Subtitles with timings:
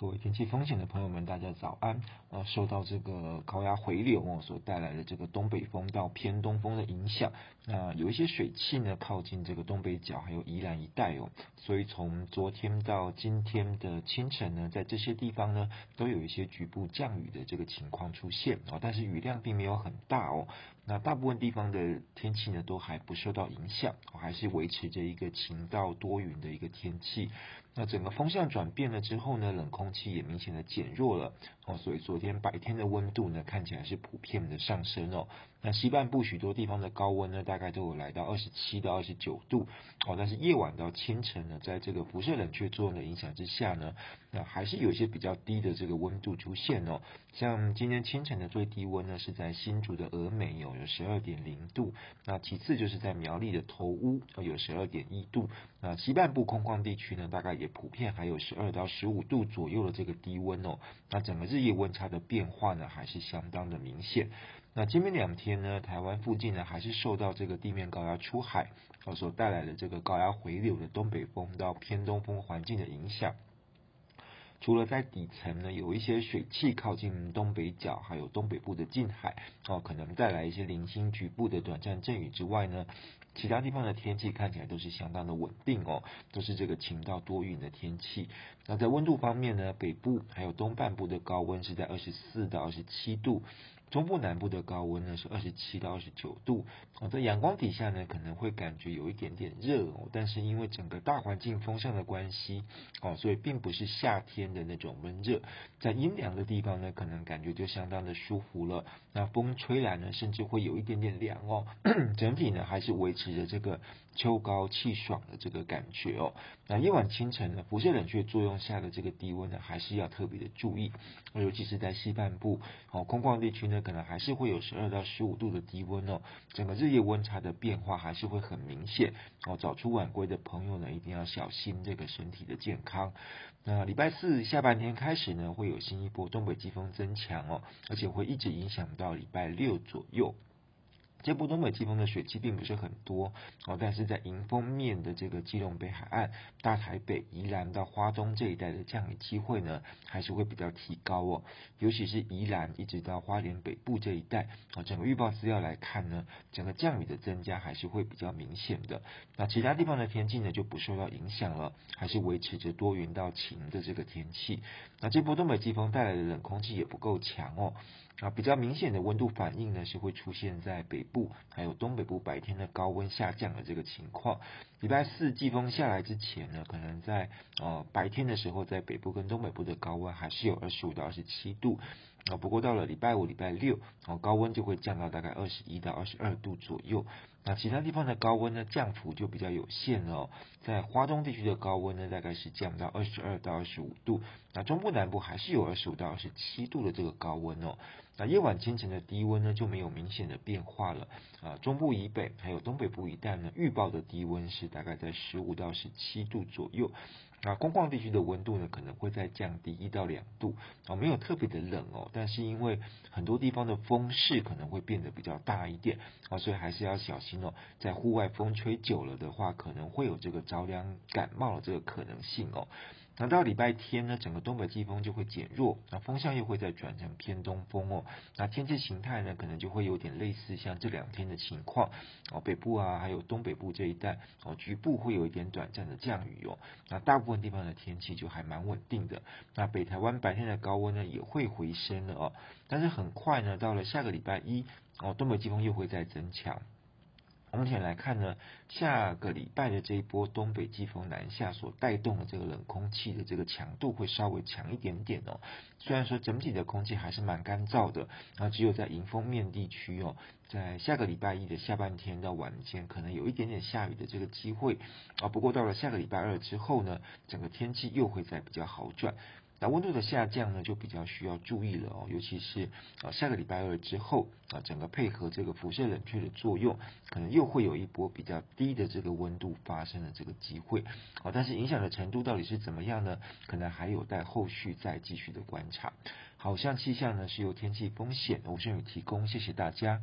[0.00, 2.00] 各位天气风险的朋友们，大家早安。
[2.30, 7.30] 呃，受到这个高压回流哦所带来的这个东北风到偏东风的影响，
[7.66, 20.46] 那有一些水汽呢靠近这个东北角还有宜兰一带哦，所以从昨天到今天的清晨呢，在这些地方呢都有一些局部降雨的这个情况出现啊，但是雨量并没有很大哦。
[20.86, 27.28] 那大部分地方的天气呢都还不受到影响，还是维持着一个晴到多云的一个天气。
[27.80, 31.32] 那整个风向转变了之后呢，冷空气也明显的减弱了
[31.64, 35.26] 哦，所以昨天白天的温度呢看起来是普遍的上升哦。
[35.62, 39.66] 那西半部许多地方的高温呢，大概都有来到二十七到二十九度
[40.06, 43.94] 哦，但是夜晚到清晨呢，在这个辐射冷却作用的影响之下呢，
[44.30, 47.02] 那还是有一些比较低的这个温度出现哦。
[47.34, 51.92] 像今天清晨的最低温呢，是在新竹的峨眉有有十二点零度，
[52.24, 60.78] 那其次就是在苗栗的头屋有十二点一度，那西半部空旷地区呢，大概也普遍还有十二到十五度左右的这个低温哦。
[61.10, 64.30] 那整个日夜温差的变化呢，还是相当的明显。
[64.72, 68.70] 那今明两天呢，台湾附近呢，还是受到这个地面高压出海
[69.16, 73.34] 所带来的这个高压回流的东北风到偏东风环境的影响。
[74.60, 79.34] 除了在底层呢，有一些水汽靠近东北角，还有东北部的近海
[79.66, 82.86] 哦，可能带来一些零星局部的短暂阵雨之外呢，
[83.34, 88.28] 其他地方的天气看起来都是相当的稳定哦，都是这个晴到多云的天气。
[88.66, 93.42] 那在温度方面呢，北部还有东半部的高温是在二十四到二十七度。
[93.90, 96.64] 中部南部的高温呢是二十七到二十九度，
[97.00, 102.62] 哦，在阳光底下呢可能会感觉有一点点热哦，但是因为整个大环境风向的关系
[103.02, 105.42] 哦，所以并不是夏天的那种闷热，
[105.80, 108.84] 在阴凉的地方呢可能感觉就相当的舒服了。
[109.12, 111.66] 那风吹来呢，甚至会有一点点凉哦，
[112.16, 113.80] 整体呢还是维持着这个
[114.14, 116.32] 秋高气爽的这个感觉哦。
[116.68, 120.92] 那夜晚清晨呢，辐射冷却作用下的这个低温呢，还是要特别的注意，
[121.34, 122.60] 尤其是在西半部
[122.92, 123.79] 哦，空旷地区呢。
[123.80, 126.20] 可能还是会有十二到十五度的低温哦，
[126.52, 129.14] 整个日夜温差的变化还是会很明显
[129.46, 129.56] 哦。
[129.56, 133.12] 早出晚归的朋友呢，一定要小心这个身体的健康。
[133.64, 140.34] 那礼拜四下半天开始呢，会有新一波东北季风增强哦，而且会一直影响到礼拜六左右。
[141.22, 143.32] 这波东北季风的水汽并不是很多
[143.66, 146.30] 哦，但是在迎风面的这个基隆北海岸、
[146.62, 151.42] 大台北、宜兰到花东这一带的降雨机会呢，还是会比较提高哦。
[151.78, 159.02] 尤其是宜兰一直到花莲北部这一带啊，整个预报资料来看呢，整个降雨的增加还是会比较明显的。
[159.36, 164.62] 那其他地方的天气呢，就不受到影响了，还是维持着多云到晴的这个天气。
[165.00, 167.74] 那这波东北季风带来的冷空气也不够强哦，
[168.20, 174.40] 啊，比较明显的温度反应呢，是会出现在北部还有东北部白天的高温下降的这个情况，
[174.80, 177.30] 礼拜四季风下来之前呢，可能在
[177.60, 181.78] 呃白天的时候，在北部跟东北部的高温还是有二十五到二十七度
[182.26, 187.06] 啊，不过到了礼拜五、礼拜六，哦高温就会降到大概二十一到二十二度左右。
[187.42, 190.30] 那其他地方的高温呢，降幅就比较有限了哦，
[190.60, 194.20] 在花东地区的高温呢，大概是降到二十二到二十五度，
[194.52, 197.78] 那中部南部还是有二十五到二十七度的这个高温哦。
[198.18, 201.08] 那夜晚清晨的低温呢，就没有明显的变化了
[201.40, 206.90] 啊，中部以北还有东北部一带呢，预报的低温是大概在十五到十七度左右。
[207.42, 210.54] 那空旷地区的温度呢，可能会再降低一到两度。
[210.86, 212.78] 啊，没有特别的冷哦，但是因为
[213.10, 215.98] 很多地方的风势可能会变得比较大一点。
[216.28, 222.68] 啊，所以还是要小心哦，在户外风吹久了的话，可能会有这个着凉感冒的这个可能性哦。
[223.20, 228.02] 那到礼拜天呢，整个东北季风就会减弱，那风向又会再转成偏东风哦。
[228.38, 231.90] 那天气形态呢，可能就会有点类似像这两天的情况
[232.32, 236.58] 哦，北部啊，还有东北部这一带哦，局部会有一点短暂的降雨哦。
[236.88, 239.20] 那大部分地方的天气就还蛮稳定的。
[239.54, 242.32] 那北台湾白天的高温呢，也会回升了哦。
[242.68, 244.64] 但是很快呢，到了下个礼拜一
[244.98, 246.62] 哦，东北季风又会再增强。
[247.52, 248.36] 我们目前来看呢，
[248.68, 255.40] 下个礼拜的这一波东北季风南下所带动的这个冷空气的这个强度会稍微强一点点哦。
[255.78, 258.08] 虽然说整体的空气还是蛮干燥的，
[258.38, 260.14] 那只有在迎风面地区哦，
[260.48, 264.78] 在下个礼拜一的下半天到晚间可能有一点点下雨的这个机会
[265.20, 265.28] 啊。
[265.28, 269.16] 不过到了下个礼拜二之后呢，整个天气又会再比较好转。
[269.62, 272.70] 那温度的下降呢，就比较需要注意了哦，尤其是
[273.02, 276.78] 啊下个礼拜二之后啊，整个配合这个辐射冷却的作用，
[277.10, 280.82] 可能又会有一波比较低的这个温度发生的这个机会
[281.22, 283.20] 啊，但是影响的程度到底是怎么样呢？
[283.46, 285.92] 可能还有待后续再继续的观察。
[286.38, 290.00] 好，像气象呢是由天气风险吴胜宇提供，谢谢大家。